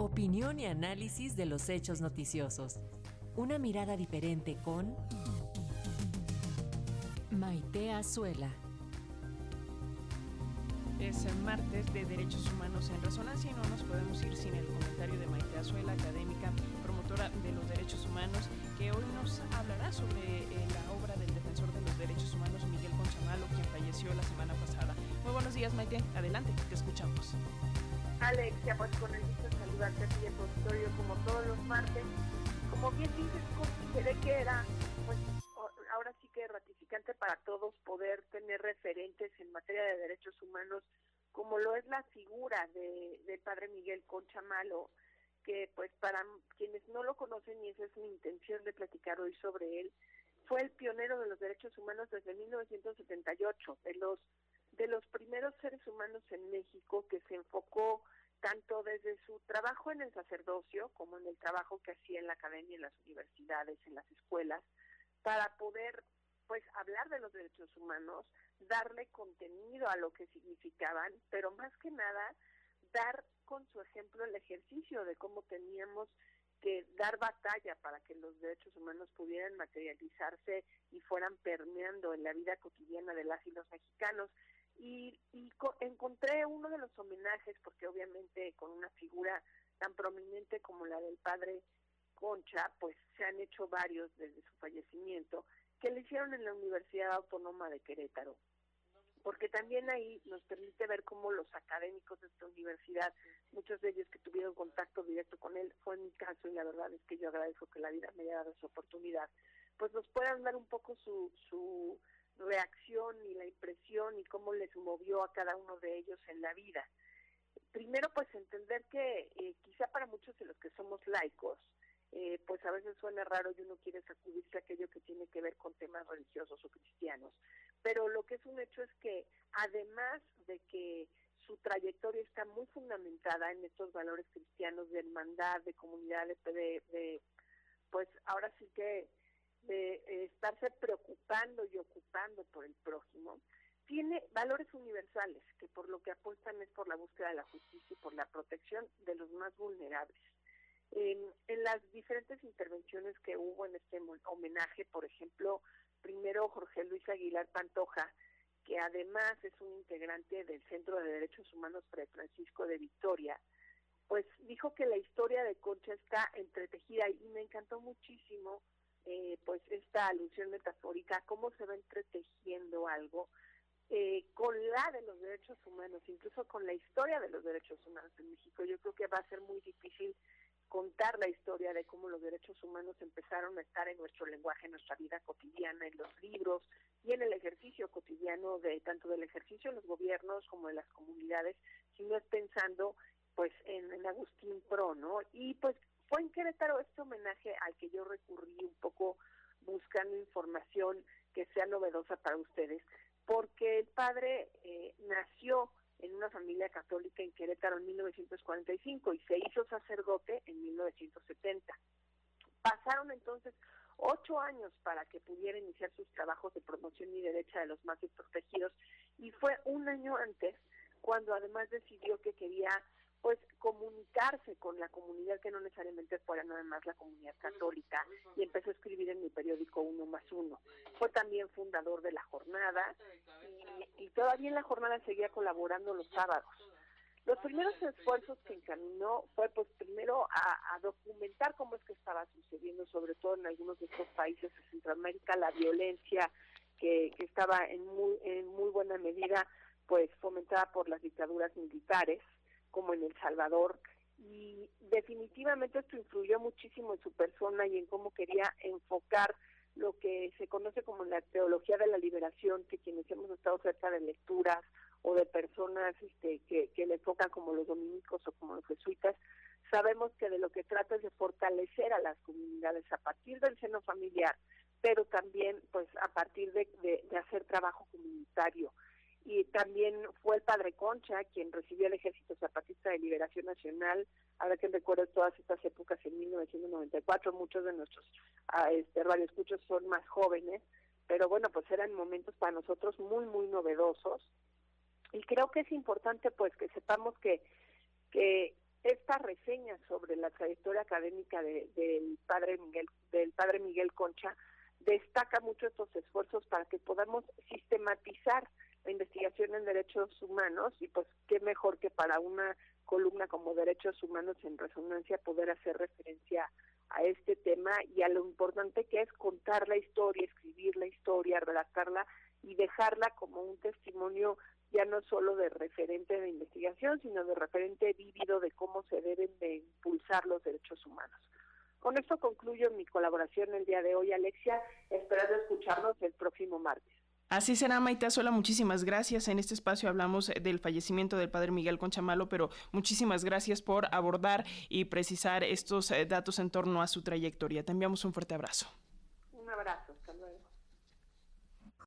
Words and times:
Opinión 0.00 0.60
y 0.60 0.66
análisis 0.66 1.34
de 1.34 1.44
los 1.44 1.68
hechos 1.68 2.00
noticiosos. 2.00 2.78
Una 3.34 3.58
mirada 3.58 3.96
diferente 3.96 4.56
con 4.64 4.94
Maite 7.32 7.90
Azuela. 7.90 8.48
Es 11.00 11.24
el 11.24 11.36
martes 11.38 11.92
de 11.92 12.04
Derechos 12.04 12.48
Humanos 12.52 12.90
en 12.94 13.02
Resonancia 13.02 13.50
y 13.50 13.54
no 13.54 13.64
nos 13.70 13.82
podemos 13.82 14.22
ir 14.22 14.36
sin 14.36 14.54
el 14.54 14.66
comentario 14.66 15.18
de 15.18 15.26
Maite 15.26 15.58
Azuela, 15.58 15.92
académica, 15.92 16.52
promotora 16.84 17.30
de 17.30 17.50
los 17.50 17.68
derechos 17.68 18.06
humanos, 18.06 18.48
que 18.78 18.92
hoy 18.92 19.04
nos 19.20 19.40
hablará 19.58 19.90
sobre 19.90 20.20
eh, 20.20 20.68
la 20.74 20.92
obra 20.92 21.16
del 21.16 21.34
defensor 21.34 21.72
de 21.72 21.80
los 21.80 21.98
derechos 21.98 22.34
humanos, 22.34 22.64
Miguel 22.70 22.92
Conchamalo, 22.92 23.46
quien 23.46 23.64
falleció 23.64 24.14
la 24.14 24.22
semana 24.22 24.54
pasada. 24.54 24.94
Muy 25.24 25.32
buenos 25.32 25.54
días, 25.54 25.74
Maite. 25.74 25.98
Adelante, 26.14 26.52
te 26.68 26.74
escuchamos. 26.76 27.34
Alexia, 28.20 28.76
pues 28.76 28.90
con 28.98 29.14
el 29.14 29.20
gusto 29.22 29.48
de 29.78 29.84
aquí 29.84 30.26
en 30.26 30.34
tu 30.34 30.96
como 30.96 31.14
todos 31.24 31.46
los 31.46 31.58
martes. 31.64 32.02
Como 32.70 32.90
bien 32.92 33.10
dices, 33.16 33.42
consideré 33.56 34.18
que 34.20 34.32
era, 34.32 34.64
pues 35.06 35.18
ahora 35.92 36.12
sí 36.20 36.26
que 36.34 36.48
ratificante 36.48 37.14
para 37.14 37.36
todos 37.44 37.74
poder 37.84 38.22
tener 38.32 38.60
referentes 38.60 39.30
en 39.38 39.52
materia 39.52 39.84
de 39.84 39.98
derechos 39.98 40.34
humanos, 40.42 40.82
como 41.30 41.58
lo 41.58 41.76
es 41.76 41.86
la 41.86 42.02
figura 42.14 42.66
de, 42.74 43.20
del 43.24 43.38
padre 43.38 43.68
Miguel 43.68 44.02
Concha 44.06 44.42
Malo, 44.42 44.90
que 45.44 45.70
pues 45.76 45.92
para 46.00 46.24
quienes 46.56 46.86
no 46.88 47.04
lo 47.04 47.14
conocen, 47.14 47.64
y 47.64 47.68
esa 47.68 47.84
es 47.84 47.96
mi 47.96 48.10
intención 48.10 48.64
de 48.64 48.72
platicar 48.72 49.20
hoy 49.20 49.32
sobre 49.34 49.80
él, 49.80 49.92
fue 50.46 50.60
el 50.62 50.70
pionero 50.70 51.20
de 51.20 51.28
los 51.28 51.38
derechos 51.38 51.76
humanos 51.78 52.10
desde 52.10 52.34
1978, 52.34 53.78
de 53.84 53.94
los 53.94 54.18
de 54.72 54.86
los 54.86 55.04
primeros 55.06 55.54
seres 55.60 55.84
humanos 55.86 56.22
en 56.30 56.50
México 56.50 57.04
que 57.08 57.20
se 57.22 57.34
enfocó 57.34 58.02
tanto 58.40 58.82
desde 58.82 59.16
su 59.26 59.40
trabajo 59.40 59.90
en 59.90 60.02
el 60.02 60.12
sacerdocio 60.12 60.90
como 60.94 61.18
en 61.18 61.26
el 61.26 61.38
trabajo 61.38 61.78
que 61.80 61.92
hacía 61.92 62.20
en 62.20 62.26
la 62.26 62.34
academia, 62.34 62.76
en 62.76 62.82
las 62.82 62.94
universidades, 63.06 63.78
en 63.86 63.94
las 63.94 64.10
escuelas, 64.12 64.62
para 65.22 65.48
poder 65.56 66.02
pues 66.46 66.62
hablar 66.74 67.08
de 67.10 67.20
los 67.20 67.32
derechos 67.32 67.68
humanos, 67.76 68.24
darle 68.60 69.06
contenido 69.08 69.88
a 69.88 69.96
lo 69.96 70.10
que 70.12 70.26
significaban, 70.28 71.12
pero 71.30 71.50
más 71.52 71.76
que 71.76 71.90
nada 71.90 72.34
dar 72.92 73.24
con 73.44 73.66
su 73.66 73.80
ejemplo 73.80 74.24
el 74.24 74.34
ejercicio 74.34 75.04
de 75.04 75.16
cómo 75.16 75.42
teníamos 75.42 76.08
que 76.60 76.86
dar 76.96 77.18
batalla 77.18 77.76
para 77.76 78.00
que 78.00 78.14
los 78.16 78.38
derechos 78.40 78.74
humanos 78.76 79.08
pudieran 79.16 79.56
materializarse 79.56 80.64
y 80.90 81.00
fueran 81.02 81.36
permeando 81.38 82.14
en 82.14 82.24
la 82.24 82.32
vida 82.32 82.56
cotidiana 82.56 83.14
de 83.14 83.24
las 83.24 83.46
y 83.46 83.52
los 83.52 83.70
mexicanos 83.70 84.30
y, 84.78 85.18
encontré 85.80 86.46
uno 86.46 86.68
de 86.68 86.78
los 86.78 86.96
homenajes, 86.98 87.56
porque 87.62 87.86
obviamente 87.86 88.52
con 88.54 88.70
una 88.70 88.88
figura 88.90 89.42
tan 89.78 89.92
prominente 89.94 90.60
como 90.60 90.86
la 90.86 91.00
del 91.00 91.16
padre 91.18 91.62
Concha, 92.14 92.70
pues 92.80 92.96
se 93.16 93.24
han 93.24 93.38
hecho 93.40 93.68
varios 93.68 94.10
desde 94.16 94.42
su 94.42 94.52
fallecimiento, 94.54 95.44
que 95.80 95.90
le 95.90 96.00
hicieron 96.00 96.34
en 96.34 96.44
la 96.44 96.54
Universidad 96.54 97.12
Autónoma 97.12 97.70
de 97.70 97.80
Querétaro. 97.80 98.36
Porque 99.22 99.48
también 99.48 99.88
ahí 99.90 100.20
nos 100.24 100.42
permite 100.44 100.86
ver 100.86 101.04
cómo 101.04 101.30
los 101.30 101.46
académicos 101.54 102.20
de 102.20 102.28
esta 102.28 102.46
universidad, 102.46 103.12
muchos 103.52 103.80
de 103.80 103.90
ellos 103.90 104.08
que 104.10 104.18
tuvieron 104.20 104.54
contacto 104.54 105.02
directo 105.02 105.38
con 105.38 105.56
él, 105.56 105.72
fue 105.82 105.96
en 105.96 106.04
mi 106.04 106.12
caso 106.12 106.48
y 106.48 106.52
la 106.52 106.64
verdad 106.64 106.92
es 106.92 107.02
que 107.04 107.18
yo 107.18 107.28
agradezco 107.28 107.66
que 107.66 107.80
la 107.80 107.90
vida 107.90 108.10
me 108.16 108.22
haya 108.24 108.36
dado 108.36 108.50
esa 108.50 108.66
oportunidad, 108.66 109.28
pues 109.76 109.92
nos 109.92 110.08
puedan 110.08 110.42
dar 110.42 110.56
un 110.56 110.66
poco 110.66 110.96
su, 110.96 111.32
su 111.48 112.00
reacción 112.38 113.16
y 113.26 113.34
la 113.34 113.46
impresión 113.46 114.16
y 114.18 114.24
cómo 114.24 114.52
les 114.54 114.74
movió 114.76 115.22
a 115.22 115.32
cada 115.32 115.56
uno 115.56 115.76
de 115.78 115.96
ellos 115.96 116.18
en 116.28 116.40
la 116.40 116.54
vida. 116.54 116.86
Primero, 117.72 118.08
pues 118.14 118.32
entender 118.34 118.84
que 118.90 119.28
eh, 119.36 119.54
quizá 119.64 119.86
para 119.88 120.06
muchos 120.06 120.36
de 120.38 120.46
los 120.46 120.56
que 120.58 120.70
somos 120.70 121.04
laicos, 121.06 121.58
eh, 122.12 122.38
pues 122.46 122.64
a 122.64 122.70
veces 122.70 122.96
suena 122.98 123.22
raro 123.24 123.50
y 123.50 123.60
uno 123.60 123.76
quiere 123.82 124.00
sacudirse 124.02 124.58
aquello 124.58 124.88
que 124.88 125.00
tiene 125.00 125.26
que 125.26 125.42
ver 125.42 125.56
con 125.56 125.74
temas 125.74 126.06
religiosos 126.06 126.64
o 126.64 126.68
cristianos. 126.70 127.32
Pero 127.82 128.08
lo 128.08 128.22
que 128.22 128.36
es 128.36 128.46
un 128.46 128.58
hecho 128.58 128.82
es 128.82 128.90
que 129.00 129.26
además 129.52 130.22
de 130.46 130.58
que 130.70 131.08
su 131.46 131.56
trayectoria 131.58 132.22
está 132.22 132.44
muy 132.46 132.66
fundamentada 132.66 133.52
en 133.52 133.64
estos 133.64 133.92
valores 133.92 134.26
cristianos 134.32 134.88
de 134.90 135.00
hermandad, 135.00 135.60
de 135.62 135.74
comunidad, 135.74 136.26
de, 136.26 136.82
de 136.88 137.22
pues 137.90 138.08
ahora 138.26 138.50
sí 138.58 138.70
que 138.74 139.08
de 139.68 139.94
eh, 139.94 140.24
estarse 140.24 140.70
preocupando 140.80 141.62
y 141.72 141.78
ocupando 141.78 142.42
por 142.44 142.64
el 142.64 142.74
prójimo, 142.82 143.40
tiene 143.86 144.22
valores 144.32 144.72
universales 144.74 145.42
que 145.58 145.68
por 145.68 145.88
lo 145.88 146.00
que 146.00 146.10
apuestan 146.10 146.60
es 146.60 146.68
por 146.70 146.88
la 146.88 146.96
búsqueda 146.96 147.28
de 147.28 147.36
la 147.36 147.44
justicia 147.44 147.86
y 147.94 147.96
por 147.96 148.14
la 148.14 148.26
protección 148.26 148.86
de 149.06 149.14
los 149.14 149.30
más 149.30 149.54
vulnerables. 149.56 150.20
En, 150.90 151.18
las 151.64 151.82
diferentes 151.92 152.42
intervenciones 152.44 153.18
que 153.20 153.36
hubo 153.36 153.66
en 153.66 153.74
este 153.74 154.00
homenaje, 154.24 154.86
por 154.86 155.04
ejemplo, 155.04 155.60
primero 156.00 156.48
Jorge 156.48 156.84
Luis 156.84 157.06
Aguilar 157.08 157.46
Pantoja, 157.48 158.10
que 158.64 158.78
además 158.78 159.36
es 159.42 159.52
un 159.60 159.74
integrante 159.74 160.44
del 160.44 160.62
Centro 160.68 160.96
de 160.96 161.10
Derechos 161.10 161.52
Humanos 161.52 161.84
Fray 161.90 162.06
Francisco 162.06 162.66
de 162.66 162.78
Victoria, 162.78 163.38
pues 164.06 164.24
dijo 164.40 164.74
que 164.74 164.86
la 164.86 164.96
historia 164.96 165.44
de 165.44 165.56
Concha 165.56 165.92
está 165.92 166.30
entretejida 166.34 167.08
y 167.10 167.28
me 167.28 167.42
encantó 167.42 167.80
muchísimo 167.80 168.62
eh, 169.10 169.38
pues 169.42 169.62
esta 169.70 170.08
alusión 170.08 170.50
metafórica, 170.50 171.22
cómo 171.24 171.50
se 171.52 171.64
va 171.64 171.74
entretejiendo 171.74 172.86
algo 172.86 173.30
eh, 173.88 174.26
con 174.34 174.54
la 174.68 174.90
de 174.92 175.00
los 175.00 175.18
derechos 175.18 175.56
humanos, 175.64 176.02
incluso 176.06 176.44
con 176.44 176.66
la 176.66 176.74
historia 176.74 177.18
de 177.18 177.30
los 177.30 177.42
derechos 177.42 177.78
humanos 177.86 178.12
en 178.18 178.28
México. 178.28 178.64
Yo 178.64 178.78
creo 178.78 178.92
que 178.92 179.06
va 179.06 179.16
a 179.16 179.28
ser 179.28 179.40
muy 179.40 179.60
difícil 179.60 180.14
contar 180.68 181.18
la 181.18 181.26
historia 181.26 181.72
de 181.72 181.86
cómo 181.86 182.10
los 182.10 182.20
derechos 182.20 182.62
humanos 182.62 182.96
empezaron 183.00 183.56
a 183.56 183.62
estar 183.62 183.88
en 183.88 183.96
nuestro 183.96 184.26
lenguaje, 184.26 184.66
en 184.66 184.72
nuestra 184.72 184.94
vida 184.96 185.18
cotidiana, 185.20 185.86
en 185.86 185.96
los 185.96 186.22
libros 186.22 186.62
y 187.02 187.12
en 187.12 187.22
el 187.22 187.32
ejercicio 187.32 187.88
cotidiano 187.88 188.58
de 188.58 188.78
tanto 188.80 189.08
del 189.08 189.22
ejercicio 189.22 189.70
de 189.70 189.76
los 189.76 189.86
gobiernos 189.86 190.46
como 190.48 190.68
de 190.68 190.74
las 190.74 190.88
comunidades, 190.88 191.56
sino 191.96 192.14
es 192.18 192.24
pensando 192.24 192.94
pues 193.34 193.52
en, 193.64 193.90
en 193.90 194.06
Agustín 194.06 194.60
Pro, 194.68 194.94
¿no? 194.94 195.20
Y 195.32 195.54
pues 195.54 195.76
fue 196.08 196.22
en 196.22 196.30
Querétaro 196.30 196.80
este 196.80 197.02
homenaje 197.02 197.54
al 197.60 197.74
que 197.76 197.90
yo 197.90 198.04
recurrí 198.04 198.56
un 198.62 198.74
poco 198.80 199.18
buscando 199.62 200.16
información 200.16 201.04
que 201.32 201.46
sea 201.46 201.66
novedosa 201.66 202.16
para 202.16 202.36
ustedes, 202.36 202.82
porque 203.26 203.80
el 203.80 203.86
padre 203.88 204.50
eh, 204.62 204.94
nació 205.06 205.70
en 205.98 206.14
una 206.14 206.30
familia 206.30 206.68
católica 206.68 207.22
en 207.22 207.32
Querétaro 207.32 207.78
en 207.78 207.86
1945 207.86 209.14
y 209.14 209.18
se 209.20 209.38
hizo 209.38 209.64
sacerdote 209.64 210.42
en 210.46 210.62
1970. 210.62 211.78
Pasaron 212.62 213.10
entonces 213.10 213.54
ocho 213.96 214.40
años 214.40 214.72
para 214.82 215.04
que 215.06 215.20
pudiera 215.20 215.58
iniciar 215.58 215.90
sus 215.96 216.08
trabajos 216.14 216.54
de 216.54 216.60
promoción 216.60 217.12
y 217.12 217.20
derecha 217.20 217.60
de 217.60 217.66
los 217.66 217.84
más 217.84 218.00
desprotegidos 218.00 218.72
y 219.18 219.32
fue 219.32 219.58
un 219.64 219.88
año 219.88 220.16
antes 220.16 220.54
cuando 221.00 221.34
además 221.34 221.68
decidió 221.70 222.16
que 222.18 222.32
quería 222.32 222.70
pues 223.20 223.38
comunicarse 223.58 224.56
con 224.56 224.78
la 224.78 224.88
comunidad 224.88 225.40
que 225.40 225.50
no 225.50 225.60
necesariamente 225.60 226.18
fuera 226.20 226.44
nada 226.44 226.62
más 226.62 226.84
la 226.86 226.94
comunidad 226.94 227.34
católica 227.38 228.04
y 228.36 228.42
empezó 228.42 228.70
a 228.70 228.72
escribir 228.72 229.10
en 229.10 229.20
mi 229.20 229.30
periódico 229.30 229.80
Uno 229.80 230.06
más 230.06 230.22
Uno. 230.32 230.60
Fue 230.98 231.08
también 231.10 231.48
fundador 231.50 232.02
de 232.02 232.12
la 232.12 232.22
jornada 232.24 232.94
y, 233.96 234.08
todavía 234.10 234.48
en 234.48 234.54
la 234.54 234.62
jornada 234.62 234.98
seguía 235.00 235.28
colaborando 235.28 235.94
los 235.94 236.08
sábados. 236.08 236.50
Los 237.24 237.38
primeros 237.38 237.74
esfuerzos 237.82 238.38
que 238.46 238.54
encaminó 238.54 239.24
fue 239.34 239.48
pues 239.50 239.68
primero 239.76 240.26
a, 240.30 240.78
documentar 240.80 241.54
cómo 241.56 241.76
es 241.76 241.82
que 241.82 241.92
estaba 241.92 242.24
sucediendo, 242.26 242.86
sobre 242.86 243.14
todo 243.16 243.34
en 243.34 243.46
algunos 243.46 243.78
de 243.78 243.86
estos 243.86 244.06
países 244.08 244.50
de 244.54 244.70
Centroamérica, 244.70 245.36
la 245.36 245.50
violencia 245.50 246.30
que, 246.78 247.12
que 247.16 247.24
estaba 247.24 247.66
en 247.66 247.84
muy, 247.84 248.18
en 248.22 248.46
muy 248.46 248.70
buena 248.70 248.96
medida 248.98 249.46
pues 249.86 250.10
fomentada 250.20 250.70
por 250.72 250.88
las 250.88 251.02
dictaduras 251.02 251.54
militares 251.56 252.20
como 252.78 252.94
en 252.94 253.02
El 253.02 253.14
Salvador 253.20 253.76
y 254.18 254.70
definitivamente 254.78 255.80
esto 255.80 255.96
influyó 255.96 256.38
muchísimo 256.38 256.94
en 256.94 257.00
su 257.00 257.10
persona 257.10 257.66
y 257.66 257.76
en 257.76 257.86
cómo 257.86 258.12
quería 258.12 258.54
enfocar 258.60 259.34
lo 259.74 259.98
que 259.98 260.32
se 260.38 260.46
conoce 260.46 260.84
como 260.84 261.04
la 261.04 261.20
teología 261.20 261.76
de 261.76 261.88
la 261.88 261.98
liberación, 261.98 262.62
que 262.70 262.78
quienes 262.78 263.10
hemos 263.10 263.32
estado 263.32 263.58
cerca 263.58 263.90
de 263.90 263.98
lecturas 263.98 264.60
o 265.02 265.16
de 265.16 265.26
personas 265.26 265.92
este, 266.00 266.38
que, 266.48 266.68
que 266.68 266.86
le 266.86 266.94
enfocan 266.94 267.30
como 267.30 267.52
los 267.52 267.66
dominicos 267.66 268.20
o 268.24 268.32
como 268.32 268.54
los 268.54 268.66
jesuitas, 268.66 269.16
sabemos 269.72 270.12
que 270.12 270.30
de 270.30 270.38
lo 270.38 270.48
que 270.50 270.62
trata 270.62 270.94
es 270.94 271.02
de 271.02 271.10
fortalecer 271.10 271.92
a 271.92 271.98
las 272.00 272.16
comunidades 272.18 272.84
a 272.92 272.98
partir 272.98 273.40
del 273.40 273.58
seno 273.58 273.80
familiar, 273.80 274.36
pero 274.80 275.04
también 275.06 275.60
pues 275.72 275.88
a 276.00 276.06
partir 276.06 276.52
de, 276.52 276.68
de 277.10 277.18
hacer 277.18 277.42
trabajo 277.44 277.88
comunitario 277.90 278.72
y 279.24 279.44
también 279.44 279.94
fue 280.22 280.36
el 280.36 280.42
padre 280.42 280.72
Concha 280.72 281.22
quien 281.24 281.52
recibió 281.52 281.86
el 281.86 281.94
Ejército 281.94 282.34
Zapatista 282.36 282.90
de 282.90 282.98
Liberación 282.98 283.46
Nacional, 283.46 284.06
ver 284.46 284.58
que 284.58 284.68
recuerdo 284.68 285.06
todas 285.08 285.38
estas 285.38 285.62
épocas 285.64 285.98
en 286.04 286.18
1994, 286.18 287.32
muchos 287.32 287.64
de 287.64 287.72
nuestros 287.72 288.04
uh, 288.54 288.72
este, 288.72 289.02
radioescuchos 289.04 289.60
son 289.66 289.86
más 289.88 290.06
jóvenes, 290.08 290.62
pero 291.06 291.28
bueno, 291.28 291.50
pues 291.50 291.70
eran 291.70 291.92
momentos 291.92 292.34
para 292.36 292.52
nosotros 292.52 292.98
muy, 292.98 293.26
muy 293.26 293.48
novedosos. 293.48 294.22
Y 295.12 295.22
creo 295.22 295.50
que 295.50 295.60
es 295.60 295.72
importante 295.72 296.30
pues 296.30 296.54
que 296.56 296.68
sepamos 296.68 297.16
que, 297.18 297.40
que 298.10 298.54
esta 298.84 299.18
reseña 299.18 299.76
sobre 299.88 300.16
la 300.16 300.30
trayectoria 300.30 300.82
académica 300.82 301.42
del 301.42 302.18
padre 302.26 302.58
Miguel 302.58 302.86
del 303.10 303.32
padre 303.32 303.58
Miguel 303.58 303.92
Concha 303.92 304.36
destaca 304.80 305.40
mucho 305.40 305.66
estos 305.66 305.94
esfuerzos 305.96 306.44
para 306.46 306.64
que 306.66 306.78
podamos 306.78 307.24
sistematizar 307.48 308.48
la 308.84 308.90
investigación 308.90 309.54
en 309.54 309.64
derechos 309.64 310.10
humanos 310.22 310.72
y 310.80 310.88
pues 310.88 311.06
qué 311.26 311.40
mejor 311.40 311.78
que 311.78 311.90
para 311.90 312.20
una 312.20 312.56
columna 312.84 313.26
como 313.26 313.54
derechos 313.54 314.02
humanos 314.02 314.36
en 314.42 314.56
resonancia 314.56 315.18
poder 315.18 315.50
hacer 315.50 315.76
referencia 315.76 316.50
a 316.90 317.02
este 317.02 317.36
tema 317.36 317.72
y 317.94 318.02
a 318.02 318.08
lo 318.08 318.24
importante 318.24 318.84
que 318.84 319.02
es 319.02 319.12
contar 319.12 319.68
la 319.68 319.76
historia, 319.76 320.24
escribir 320.24 320.76
la 320.76 320.86
historia, 320.86 321.40
redactarla 321.40 322.06
y 322.42 322.54
dejarla 322.54 323.10
como 323.10 323.42
un 323.42 323.58
testimonio 323.58 324.38
ya 324.72 324.84
no 324.84 325.00
solo 325.02 325.36
de 325.36 325.48
referente 325.48 326.20
de 326.20 326.30
investigación, 326.30 327.00
sino 327.00 327.24
de 327.24 327.34
referente 327.34 327.92
vívido 327.92 328.40
de 328.40 328.50
cómo 328.52 328.82
se 328.84 329.00
deben 329.00 329.30
de 329.38 329.56
impulsar 329.56 330.26
los 330.26 330.42
derechos 330.44 330.84
humanos. 330.86 331.20
Con 331.80 331.96
esto 331.96 332.16
concluyo 332.18 332.70
mi 332.70 332.84
colaboración 332.84 333.54
el 333.54 333.64
día 333.64 333.82
de 333.82 333.94
hoy, 333.94 334.12
Alexia, 334.12 334.60
esperando 334.90 335.36
escucharnos 335.36 336.00
el 336.02 336.12
próximo 336.12 336.58
martes. 336.58 336.97
Así 337.30 337.56
será, 337.56 337.78
Maite 337.78 338.06
Azuela, 338.06 338.30
muchísimas 338.30 338.84
gracias. 338.84 339.28
En 339.28 339.38
este 339.38 339.52
espacio 339.52 339.90
hablamos 339.90 340.32
del 340.40 340.58
fallecimiento 340.58 341.18
del 341.18 341.28
padre 341.28 341.50
Miguel 341.50 341.78
Conchamalo, 341.78 342.30
pero 342.30 342.48
muchísimas 342.72 343.22
gracias 343.22 343.60
por 343.60 343.94
abordar 343.94 344.46
y 344.70 344.86
precisar 344.86 345.44
estos 345.44 345.90
eh, 345.90 346.06
datos 346.06 346.38
en 346.38 346.48
torno 346.48 346.80
a 346.80 346.86
su 346.86 347.02
trayectoria. 347.02 347.62
Te 347.62 347.72
enviamos 347.72 348.06
un 348.06 348.14
fuerte 348.14 348.34
abrazo. 348.34 348.68